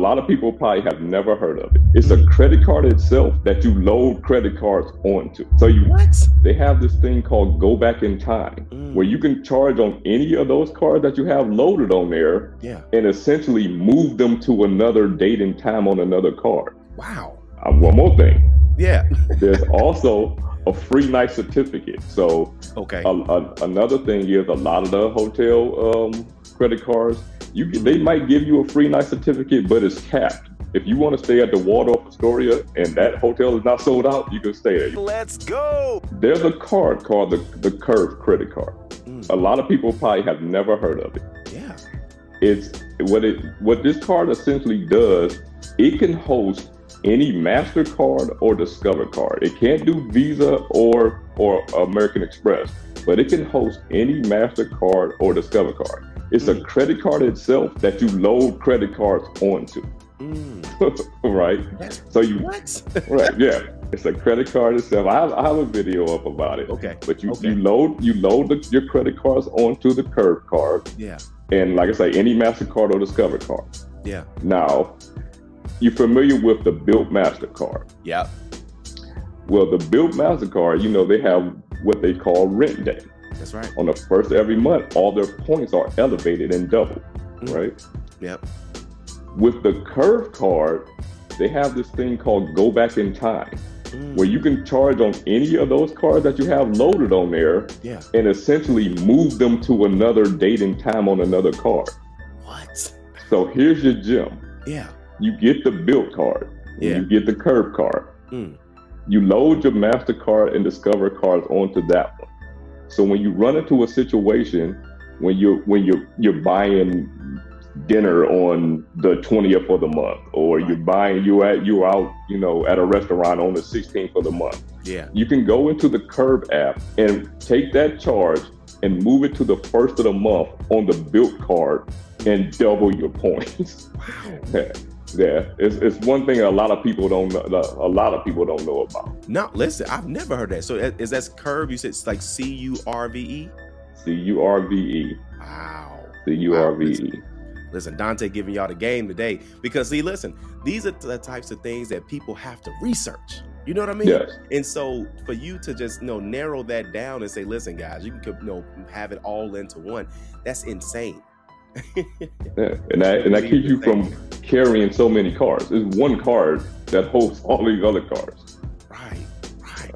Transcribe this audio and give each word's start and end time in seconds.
lot 0.00 0.18
of 0.18 0.26
people 0.26 0.52
probably 0.52 0.82
have 0.82 1.00
never 1.00 1.36
heard 1.36 1.58
of 1.58 1.74
it. 1.76 1.82
It's 1.94 2.10
a 2.10 2.24
credit 2.26 2.64
card 2.64 2.84
itself 2.86 3.34
that 3.44 3.62
you 3.64 3.72
load 3.74 4.22
credit 4.22 4.58
cards 4.58 4.88
onto. 5.04 5.44
So 5.58 5.66
you 5.66 5.82
What? 5.88 6.16
they 6.42 6.54
have 6.54 6.80
this 6.80 6.94
thing 6.96 7.22
called 7.22 7.60
go 7.60 7.76
back 7.76 8.02
in 8.02 8.18
time 8.18 8.66
Mm. 8.70 8.94
where 8.94 9.06
you 9.06 9.18
can 9.18 9.44
charge 9.44 9.78
on 9.78 10.00
any 10.04 10.34
of 10.34 10.48
those 10.48 10.70
cards 10.70 11.02
that 11.02 11.16
you 11.18 11.24
have 11.26 11.48
loaded 11.50 11.92
on 11.92 12.10
there 12.10 12.54
Yeah. 12.62 12.80
and 12.92 13.06
essentially 13.06 13.68
move 13.68 14.16
them 14.16 14.40
to 14.40 14.64
another 14.64 15.06
date 15.08 15.40
and 15.42 15.58
time 15.58 15.86
on 15.86 15.98
another 16.00 16.32
card. 16.32 16.74
Wow. 16.96 17.34
Uh, 17.62 17.72
one 17.72 17.96
more 17.96 18.16
thing. 18.16 18.36
Yeah. 18.78 19.02
There's 19.38 19.62
also 19.82 20.36
a 20.66 20.72
free 20.72 21.06
night 21.08 21.30
certificate. 21.30 22.02
So 22.02 22.54
Okay. 22.76 23.02
a, 23.04 23.08
a, 23.08 23.54
another 23.62 23.98
thing 23.98 24.28
is 24.28 24.46
a 24.48 24.52
lot 24.68 24.82
of 24.84 24.90
the 24.90 25.10
hotel 25.10 25.58
um, 26.06 26.26
credit 26.56 26.82
cards, 26.84 27.18
you 27.52 27.66
can- 27.66 27.84
they 27.84 27.98
might 27.98 28.28
give 28.28 28.42
you 28.42 28.60
a 28.60 28.64
free 28.68 28.88
night 28.88 29.04
certificate, 29.04 29.68
but 29.68 29.82
it's 29.82 30.00
capped. 30.08 30.48
If 30.72 30.86
you 30.86 30.96
want 30.96 31.18
to 31.18 31.24
stay 31.24 31.40
at 31.40 31.50
the 31.50 31.58
Waldorf 31.58 32.06
Astoria 32.06 32.62
and 32.76 32.94
that 32.94 33.16
hotel 33.16 33.56
is 33.56 33.64
not 33.64 33.80
sold 33.80 34.06
out, 34.06 34.32
you 34.32 34.38
can 34.38 34.54
stay 34.54 34.78
there. 34.78 34.90
Let's 34.90 35.36
go. 35.36 36.00
There's 36.12 36.42
a 36.42 36.52
card 36.52 37.02
called 37.02 37.32
the, 37.32 37.38
the 37.58 37.72
Curve 37.72 38.20
credit 38.20 38.52
card. 38.54 38.74
Mm. 39.04 39.28
A 39.30 39.34
lot 39.36 39.58
of 39.58 39.66
people 39.66 39.92
probably 39.92 40.22
have 40.22 40.42
never 40.42 40.76
heard 40.76 41.00
of 41.00 41.16
it. 41.16 41.22
Yeah. 41.52 41.76
It's 42.40 42.70
what 43.10 43.24
it 43.24 43.44
what 43.58 43.82
this 43.82 43.98
card 43.98 44.30
essentially 44.30 44.86
does. 44.86 45.40
It 45.76 45.98
can 45.98 46.12
host 46.12 46.70
any 47.04 47.32
Mastercard 47.32 48.36
or 48.40 48.54
Discover 48.54 49.06
card. 49.06 49.40
It 49.42 49.56
can't 49.58 49.84
do 49.84 50.08
Visa 50.12 50.56
or 50.70 51.20
or 51.36 51.64
American 51.76 52.22
Express, 52.22 52.70
but 53.04 53.18
it 53.18 53.28
can 53.28 53.44
host 53.46 53.80
any 53.90 54.22
Mastercard 54.22 55.14
or 55.18 55.34
Discover 55.34 55.72
card. 55.72 56.06
It's 56.32 56.48
a 56.48 56.54
Mm. 56.54 56.64
credit 56.64 57.00
card 57.02 57.22
itself 57.22 57.74
that 57.76 58.00
you 58.00 58.08
load 58.08 58.60
credit 58.60 58.94
cards 58.94 59.24
onto, 59.42 59.82
Mm. 60.20 60.64
right? 61.24 61.60
So 62.10 62.20
you 62.20 62.38
what? 62.38 62.82
right, 63.08 63.38
yeah. 63.38 63.60
It's 63.92 64.04
a 64.06 64.12
credit 64.12 64.52
card 64.52 64.76
itself. 64.76 65.06
I 65.08 65.14
have, 65.14 65.32
I 65.32 65.42
have 65.48 65.56
a 65.56 65.64
video 65.64 66.04
up 66.14 66.24
about 66.26 66.60
it. 66.60 66.68
okay. 66.70 66.96
But 67.06 67.22
you, 67.22 67.30
Okay. 67.32 67.48
you 67.48 67.54
load 67.56 68.02
you 68.04 68.14
load 68.14 68.48
the, 68.50 68.56
your 68.70 68.86
credit 68.86 69.16
cards 69.20 69.48
onto 69.48 69.92
the 69.92 70.04
Curve 70.04 70.46
card, 70.46 70.88
Yeah. 70.96 71.18
and 71.50 71.74
like 71.74 71.88
I 71.88 71.92
say, 71.92 72.10
any 72.12 72.34
Mastercard 72.34 72.94
or 72.94 72.98
Discover 73.00 73.38
card. 73.38 73.64
Yeah. 74.04 74.22
Now, 74.42 74.94
you're 75.80 75.92
familiar 75.92 76.36
with 76.40 76.62
the 76.64 76.72
Bilt 76.72 77.10
Mastercard. 77.10 77.84
Yeah. 78.04 78.28
Well, 79.48 79.66
the 79.68 79.78
Bilt 79.78 80.12
Mastercard, 80.12 80.80
you 80.82 80.88
know, 80.90 81.04
they 81.04 81.20
have 81.20 81.42
what 81.82 82.00
they 82.02 82.14
call 82.14 82.46
Rent 82.46 82.84
Day. 82.84 83.00
That's 83.40 83.54
right. 83.54 83.70
On 83.78 83.86
the 83.86 83.94
first 83.94 84.30
of 84.30 84.36
every 84.36 84.54
month, 84.56 84.94
all 84.96 85.12
their 85.12 85.26
points 85.38 85.72
are 85.72 85.88
elevated 85.96 86.52
and 86.54 86.70
doubled, 86.70 87.00
Mm. 87.40 87.54
right? 87.56 87.86
Yep. 88.20 88.44
With 89.38 89.62
the 89.62 89.80
Curve 89.86 90.30
card, 90.32 90.86
they 91.38 91.48
have 91.48 91.74
this 91.74 91.88
thing 91.88 92.18
called 92.18 92.54
Go 92.54 92.70
Back 92.70 92.98
in 92.98 93.14
Time, 93.14 93.50
Mm. 93.92 94.14
where 94.16 94.26
you 94.26 94.40
can 94.40 94.64
charge 94.66 95.00
on 95.00 95.14
any 95.26 95.56
of 95.56 95.70
those 95.70 95.90
cards 95.92 96.22
that 96.24 96.38
you 96.38 96.44
have 96.46 96.76
loaded 96.76 97.12
on 97.14 97.30
there 97.30 97.66
Yeah. 97.82 98.00
and 98.12 98.28
essentially 98.28 98.90
move 99.06 99.38
them 99.38 99.58
to 99.62 99.86
another 99.86 100.24
date 100.24 100.60
and 100.60 100.78
time 100.78 101.08
on 101.08 101.20
another 101.22 101.52
card. 101.52 101.88
What? 102.44 102.92
So 103.30 103.46
here's 103.46 103.82
your 103.82 103.94
gem. 103.94 104.38
Yeah. 104.66 104.88
You 105.18 105.32
get 105.38 105.64
the 105.64 105.70
Bilt 105.70 106.12
card, 106.12 106.50
Yeah. 106.78 106.96
you 106.98 107.06
get 107.06 107.24
the 107.24 107.34
Curve 107.34 107.72
card. 107.72 108.04
Mm. 108.30 108.52
you 109.08 109.20
load 109.26 109.64
your 109.64 109.72
MasterCard 109.72 110.54
and 110.54 110.62
Discover 110.62 111.10
cards 111.10 111.44
onto 111.50 111.84
that 111.88 112.12
one. 112.20 112.29
So 112.90 113.02
when 113.04 113.20
you 113.20 113.30
run 113.30 113.56
into 113.56 113.82
a 113.82 113.88
situation 113.88 114.76
when 115.20 115.36
you're 115.36 115.58
when 115.60 115.84
you're 115.84 116.08
you're 116.18 116.40
buying 116.42 117.08
dinner 117.86 118.26
on 118.26 118.84
the 118.96 119.16
20th 119.16 119.70
of 119.72 119.80
the 119.80 119.86
month, 119.86 120.20
or 120.32 120.58
you're 120.58 120.76
buying 120.76 121.24
you 121.24 121.44
at 121.44 121.64
you 121.64 121.84
out, 121.84 122.12
you 122.28 122.36
know, 122.38 122.66
at 122.66 122.78
a 122.78 122.84
restaurant 122.84 123.40
on 123.40 123.54
the 123.54 123.60
16th 123.60 124.16
of 124.16 124.24
the 124.24 124.30
month, 124.30 124.62
Yeah. 124.84 125.08
you 125.12 125.24
can 125.24 125.44
go 125.44 125.68
into 125.68 125.88
the 125.88 126.00
Curve 126.00 126.44
app 126.50 126.80
and 126.98 127.30
take 127.40 127.72
that 127.72 128.00
charge 128.00 128.42
and 128.82 129.02
move 129.02 129.24
it 129.24 129.34
to 129.36 129.44
the 129.44 129.56
first 129.56 129.98
of 129.98 130.04
the 130.04 130.12
month 130.12 130.48
on 130.70 130.86
the 130.86 130.94
Bilt 130.94 131.38
card 131.40 131.88
and 132.26 132.56
double 132.58 132.94
your 132.94 133.08
points. 133.10 133.88
Wow. 134.52 134.66
yeah. 135.14 135.52
It's, 135.58 135.76
it's 135.76 136.04
one 136.06 136.26
thing 136.26 136.40
a 136.40 136.50
lot 136.50 136.70
of 136.70 136.82
people 136.82 137.08
don't 137.08 137.32
know, 137.32 137.40
a 137.42 137.88
lot 137.88 138.14
of 138.14 138.24
people 138.24 138.44
don't 138.44 138.64
know 138.64 138.82
about. 138.82 139.28
Now 139.28 139.50
listen, 139.54 139.88
I've 139.88 140.08
never 140.08 140.36
heard 140.36 140.50
that. 140.50 140.64
So 140.64 140.76
is 140.76 141.10
that 141.10 141.28
curve? 141.36 141.70
You 141.70 141.76
said 141.76 141.90
it's 141.90 142.06
like 142.06 142.22
C 142.22 142.52
U 142.54 142.76
R 142.86 143.08
V 143.08 143.20
E. 143.20 143.50
C 144.04 144.12
U 144.12 144.42
R 144.42 144.66
V 144.66 144.76
E. 144.76 145.16
Wow. 145.38 146.04
C 146.24 146.32
U 146.34 146.54
R 146.54 146.74
V 146.74 146.84
E. 146.92 147.22
Listen, 147.72 147.96
Dante 147.96 148.28
giving 148.28 148.54
y'all 148.54 148.68
the 148.68 148.74
game 148.74 149.06
today 149.06 149.40
because 149.62 149.88
see, 149.90 150.02
listen, 150.02 150.36
these 150.64 150.86
are 150.86 150.90
the 150.92 151.18
types 151.18 151.50
of 151.50 151.60
things 151.60 151.88
that 151.90 152.06
people 152.08 152.34
have 152.34 152.60
to 152.62 152.72
research. 152.82 153.42
You 153.66 153.74
know 153.74 153.82
what 153.82 153.90
I 153.90 153.94
mean? 153.94 154.08
Yes. 154.08 154.30
And 154.50 154.64
so 154.64 155.06
for 155.26 155.32
you 155.32 155.58
to 155.60 155.74
just 155.74 156.00
you 156.00 156.06
know 156.06 156.18
narrow 156.18 156.62
that 156.64 156.92
down 156.92 157.22
and 157.22 157.30
say, 157.30 157.44
listen, 157.44 157.76
guys, 157.76 158.04
you 158.04 158.12
can 158.12 158.36
you 158.40 158.46
know 158.46 158.64
have 158.90 159.12
it 159.12 159.20
all 159.22 159.54
into 159.54 159.78
one. 159.78 160.08
That's 160.44 160.64
insane. 160.64 161.22
Yeah. 162.56 162.76
And 162.90 163.02
that 163.02 163.22
and 163.24 163.34
that 163.34 163.42
keeps 163.42 163.68
you 163.68 163.80
from 163.80 164.12
carrying 164.42 164.92
so 164.92 165.08
many 165.08 165.34
cards. 165.34 165.70
It's 165.70 165.96
one 165.96 166.20
card 166.20 166.62
that 166.86 167.08
holds 167.08 167.40
all 167.44 167.64
these 167.64 167.82
other 167.84 168.02
cards. 168.02 168.58
Right, 168.88 169.26
right. 169.58 169.94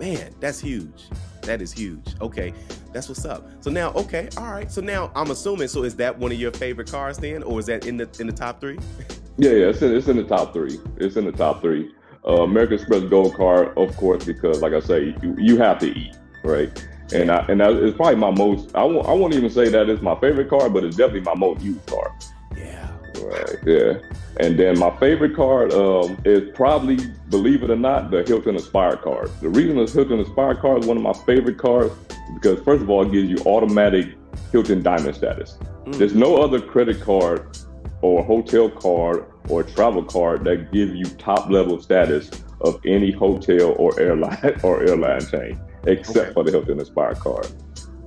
Man, 0.00 0.34
that's 0.40 0.60
huge. 0.60 1.04
That 1.42 1.62
is 1.62 1.72
huge. 1.72 2.14
Okay, 2.20 2.52
that's 2.92 3.08
what's 3.08 3.24
up. 3.24 3.46
So 3.60 3.70
now, 3.70 3.92
okay, 3.92 4.28
all 4.36 4.50
right. 4.50 4.70
So 4.70 4.80
now 4.80 5.12
I'm 5.14 5.30
assuming. 5.30 5.68
So 5.68 5.84
is 5.84 5.94
that 5.96 6.18
one 6.18 6.32
of 6.32 6.40
your 6.40 6.52
favorite 6.52 6.90
cars 6.90 7.18
then, 7.18 7.42
or 7.42 7.60
is 7.60 7.66
that 7.66 7.86
in 7.86 7.96
the 7.96 8.08
in 8.18 8.26
the 8.26 8.32
top 8.32 8.60
three? 8.60 8.78
Yeah, 9.36 9.50
yeah, 9.50 9.66
it's 9.66 9.82
in, 9.82 9.92
it's 9.92 10.06
in 10.06 10.16
the 10.16 10.22
top 10.22 10.52
three. 10.52 10.78
It's 10.96 11.16
in 11.16 11.24
the 11.24 11.32
top 11.32 11.60
three. 11.60 11.92
Uh, 12.24 12.42
American 12.42 12.74
Express 12.74 13.02
Gold 13.10 13.34
Card, 13.34 13.76
of 13.76 13.96
course, 13.96 14.24
because 14.24 14.62
like 14.62 14.72
I 14.72 14.78
say, 14.78 15.16
you, 15.22 15.34
you 15.38 15.56
have 15.56 15.80
to 15.80 15.88
eat, 15.88 16.16
right? 16.44 16.86
And 17.12 17.30
I, 17.30 17.44
and 17.48 17.60
that 17.60 17.72
is 17.72 17.94
probably 17.94 18.16
my 18.16 18.30
most. 18.30 18.74
I 18.74 18.82
won't, 18.82 19.06
I 19.06 19.12
won't 19.12 19.34
even 19.34 19.50
say 19.50 19.68
that 19.68 19.88
it's 19.88 20.02
my 20.02 20.18
favorite 20.20 20.48
card, 20.48 20.72
but 20.72 20.84
it's 20.84 20.96
definitely 20.96 21.20
my 21.20 21.34
most 21.34 21.62
used 21.62 21.84
card. 21.86 22.10
Yeah. 22.56 22.90
Right. 23.20 23.56
Yeah. 23.66 23.92
And 24.40 24.58
then 24.58 24.78
my 24.78 24.90
favorite 24.98 25.36
card 25.36 25.72
um, 25.72 26.18
is 26.24 26.50
probably, 26.54 26.96
believe 27.28 27.62
it 27.62 27.70
or 27.70 27.76
not, 27.76 28.10
the 28.10 28.24
Hilton 28.24 28.56
Aspire 28.56 28.96
card. 28.96 29.30
The 29.40 29.48
reason 29.48 29.76
the 29.76 29.90
Hilton 29.90 30.18
Aspire 30.20 30.56
card 30.56 30.82
is 30.82 30.86
one 30.86 30.96
of 30.96 31.02
my 31.02 31.12
favorite 31.12 31.58
cards 31.58 31.94
because 32.34 32.60
first 32.64 32.82
of 32.82 32.90
all, 32.90 33.06
it 33.06 33.12
gives 33.12 33.28
you 33.28 33.36
automatic 33.46 34.16
Hilton 34.50 34.82
Diamond 34.82 35.14
status. 35.14 35.58
Mm. 35.84 35.96
There's 35.96 36.14
no 36.14 36.36
other 36.36 36.60
credit 36.60 37.00
card 37.00 37.56
or 38.00 38.24
hotel 38.24 38.68
card 38.70 39.26
or 39.48 39.62
travel 39.62 40.02
card 40.02 40.44
that 40.44 40.72
give 40.72 40.94
you 40.94 41.04
top 41.04 41.48
level 41.50 41.80
status 41.80 42.30
of 42.60 42.80
any 42.84 43.10
hotel 43.10 43.74
or 43.78 43.98
airline 44.00 44.60
or 44.62 44.82
airline 44.82 45.24
chain, 45.26 45.60
except 45.86 46.16
Okay. 46.18 46.32
for 46.32 46.44
the 46.44 46.50
Hilton 46.50 46.80
Aspire 46.80 47.14
card. 47.14 47.46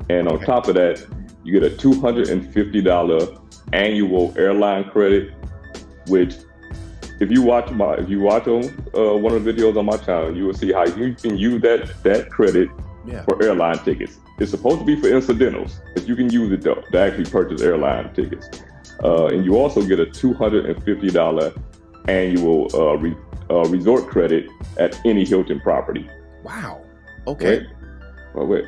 And 0.09 0.27
on 0.27 0.35
Okay. 0.35 0.45
top 0.45 0.67
of 0.67 0.75
that, 0.75 1.05
you 1.43 1.51
get 1.59 1.63
a 1.63 1.75
two 1.75 1.93
hundred 1.99 2.29
and 2.29 2.51
fifty 2.53 2.81
dollar 2.81 3.27
annual 3.73 4.33
airline 4.37 4.85
credit, 4.85 5.31
which 6.07 6.35
if 7.19 7.31
you 7.31 7.41
watch 7.41 7.69
my 7.71 7.95
if 7.95 8.09
you 8.09 8.21
watch 8.21 8.47
on 8.47 8.63
uh, 8.95 9.15
one 9.17 9.33
of 9.33 9.43
the 9.43 9.51
videos 9.53 9.77
on 9.77 9.85
my 9.85 9.97
channel, 9.97 10.35
you 10.35 10.45
will 10.45 10.53
see 10.53 10.71
how 10.71 10.85
you 10.85 11.13
can 11.15 11.37
use 11.37 11.61
that 11.61 11.91
that 12.03 12.29
credit 12.29 12.69
Yeah. 13.05 13.23
for 13.23 13.41
airline 13.43 13.79
tickets. 13.79 14.17
It's 14.39 14.51
supposed 14.51 14.79
to 14.79 14.85
be 14.85 14.95
for 14.99 15.07
incidentals, 15.07 15.79
but 15.95 16.07
you 16.07 16.15
can 16.15 16.29
use 16.29 16.51
it 16.51 16.61
to, 16.63 16.75
to 16.91 16.97
actually 16.99 17.25
purchase 17.25 17.61
airline 17.61 18.13
tickets. 18.13 18.49
Uh, 19.03 19.27
and 19.27 19.43
you 19.45 19.55
also 19.57 19.81
get 19.81 19.99
a 19.99 20.05
$250 20.05 21.57
annual 22.07 22.67
uh, 22.75 22.95
re, 22.97 23.15
uh, 23.49 23.63
resort 23.69 24.07
credit 24.07 24.47
at 24.77 24.99
any 25.05 25.25
Hilton 25.25 25.59
property. 25.59 26.07
Wow. 26.43 26.81
Okay. 27.27 27.65
Well, 28.33 28.47
wait, 28.47 28.65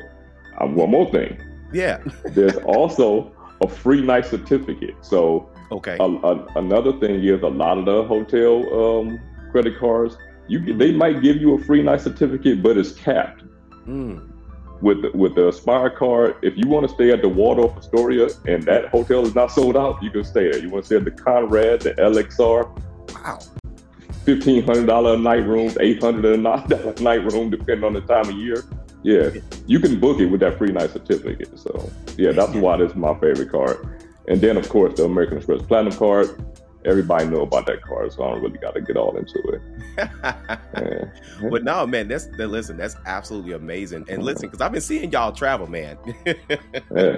uh, 0.60 0.66
one 0.66 0.90
more 0.90 1.10
thing. 1.10 1.40
Yeah. 1.72 1.98
There's 2.34 2.56
also 2.58 3.32
a 3.62 3.68
free 3.68 4.02
night 4.02 4.26
certificate. 4.26 4.94
So 5.02 5.48
Okay. 5.72 5.96
a, 6.00 6.04
a, 6.04 6.46
another 6.56 6.92
thing 6.98 7.22
is 7.22 7.42
a 7.42 7.46
lot 7.48 7.78
of 7.78 7.84
the 7.84 8.02
hotel 8.04 8.54
um, 9.00 9.20
credit 9.52 9.78
cards, 9.78 10.16
you 10.48 10.74
they 10.76 10.90
might 10.92 11.22
give 11.22 11.36
you 11.36 11.54
a 11.54 11.58
free 11.64 11.82
night 11.82 12.00
certificate, 12.00 12.62
but 12.62 12.76
it's 12.76 12.92
capped. 12.92 13.44
Mm. 13.86 14.28
with 14.82 15.02
the, 15.02 15.10
with 15.16 15.34
the 15.34 15.48
Aspire 15.48 15.90
card, 15.90 16.36
if 16.42 16.54
you 16.56 16.68
want 16.68 16.86
to 16.88 16.94
stay 16.94 17.10
at 17.12 17.22
the 17.22 17.28
Waldorf 17.28 17.76
Astoria 17.76 18.28
and 18.46 18.62
that 18.64 18.88
hotel 18.88 19.24
is 19.26 19.34
not 19.34 19.50
sold 19.52 19.76
out, 19.76 20.02
you 20.02 20.10
can 20.10 20.24
stay 20.24 20.50
there. 20.50 20.58
You 20.60 20.70
want 20.70 20.84
to 20.84 20.86
stay 20.86 20.96
at 20.96 21.04
the 21.04 21.10
Conrad, 21.10 21.82
the 21.82 21.94
LXR, 21.94 22.68
Wow. 23.14 23.38
Fifteen 24.24 24.62
hundred 24.62 24.86
dollar 24.86 25.14
a 25.14 25.18
night 25.18 25.46
rooms, 25.46 25.76
eight 25.80 26.02
hundred 26.02 26.24
a 26.34 27.02
night 27.02 27.32
room, 27.32 27.50
depending 27.50 27.84
on 27.84 27.92
the 27.92 28.00
time 28.02 28.28
of 28.28 28.36
year. 28.36 28.64
Yeah, 29.02 29.30
you 29.66 29.80
can 29.80 29.98
book 29.98 30.20
it 30.20 30.26
with 30.26 30.40
that 30.40 30.58
free 30.58 30.72
night 30.72 30.90
certificate. 30.90 31.58
So 31.58 31.90
yeah, 32.16 32.32
that's 32.32 32.52
why 32.52 32.76
this 32.76 32.90
is 32.90 32.96
my 32.96 33.14
favorite 33.14 33.50
card. 33.50 33.86
And 34.28 34.40
then 34.40 34.56
of 34.56 34.68
course 34.68 34.96
the 34.96 35.04
American 35.04 35.38
Express 35.38 35.62
Platinum 35.62 35.96
card. 35.98 36.49
Everybody 36.84 37.26
know 37.26 37.42
about 37.42 37.66
that 37.66 37.82
card, 37.82 38.12
so 38.12 38.24
I 38.24 38.30
don't 38.30 38.42
really 38.42 38.58
got 38.58 38.74
to 38.74 38.80
get 38.80 38.96
all 38.96 39.16
into 39.16 39.38
it. 39.38 39.62
yeah. 39.98 41.04
But 41.50 41.64
no, 41.64 41.86
man, 41.86 42.08
that's 42.08 42.26
that. 42.26 42.48
Listen, 42.48 42.76
that's 42.76 42.96
absolutely 43.06 43.52
amazing. 43.52 44.06
And 44.08 44.22
listen, 44.22 44.48
because 44.48 44.60
I've 44.60 44.72
been 44.72 44.80
seeing 44.80 45.10
y'all 45.10 45.32
travel, 45.32 45.66
man. 45.66 45.98
yeah. 46.26 47.16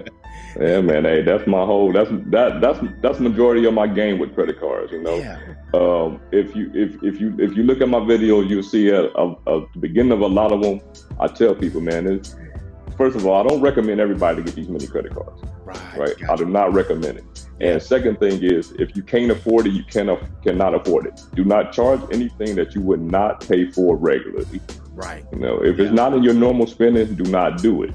yeah, 0.59 0.81
man. 0.81 1.05
Hey, 1.05 1.23
that's 1.23 1.47
my 1.47 1.65
whole. 1.65 1.93
That's 1.93 2.11
that. 2.27 2.61
That's 2.61 2.79
that's 3.01 3.21
majority 3.21 3.65
of 3.67 3.75
my 3.75 3.87
game 3.87 4.19
with 4.19 4.35
credit 4.35 4.59
cards. 4.59 4.93
You 4.93 5.03
know, 5.03 5.17
yeah. 5.17 5.39
um, 5.75 6.21
if 6.33 6.55
you 6.57 6.71
if 6.75 7.03
if 7.03 7.21
you 7.21 7.35
if 7.39 7.57
you 7.57 7.63
look 7.63 7.81
at 7.81 7.89
my 7.89 8.05
video, 8.05 8.41
you'll 8.41 8.63
see 8.63 8.89
at, 8.89 9.05
at, 9.05 9.15
at 9.17 9.37
the 9.47 9.79
beginning 9.81 10.13
of 10.13 10.21
a 10.21 10.27
lot 10.27 10.53
of 10.53 10.63
them. 10.63 10.81
I 11.21 11.29
tell 11.29 11.55
people, 11.55 11.81
man, 11.81 12.07
it's, 12.07 12.37
first 12.97 13.17
of 13.17 13.27
all, 13.27 13.45
I 13.45 13.49
don't 13.49 13.61
recommend 13.61 14.01
everybody 14.01 14.37
to 14.37 14.43
get 14.43 14.55
these 14.55 14.69
many 14.69 14.87
credit 14.87 15.15
cards. 15.15 15.43
Right. 15.65 15.97
Right. 15.97 16.19
Gotcha. 16.19 16.33
I 16.33 16.37
do 16.37 16.47
not 16.47 16.73
recommend 16.73 17.19
it. 17.19 17.47
And 17.63 17.81
second 17.81 18.19
thing 18.19 18.43
is, 18.43 18.73
if 18.73 18.97
you 18.97 19.05
can't 19.05 19.31
afford 19.31 19.69
it, 19.69 19.73
you 19.73 19.85
cannot 19.85 20.21
cannot 20.43 20.75
afford 20.75 21.07
it. 21.07 21.23
Do 21.35 21.45
not 21.45 21.73
charge 21.73 22.01
anything 22.11 22.57
that 22.57 22.75
you 22.75 22.81
would 22.81 23.01
not 23.01 23.47
pay 23.47 23.71
for 23.71 23.95
regularly. 23.95 24.61
Right. 24.91 25.25
You 25.33 25.39
know, 25.39 25.63
if 25.63 25.79
yeah. 25.79 25.85
it's 25.85 25.95
not 25.95 26.13
in 26.13 26.25
your 26.25 26.35
normal 26.35 26.67
spending, 26.67 27.15
do 27.15 27.31
not 27.31 27.63
do 27.63 27.85
it. 27.85 27.95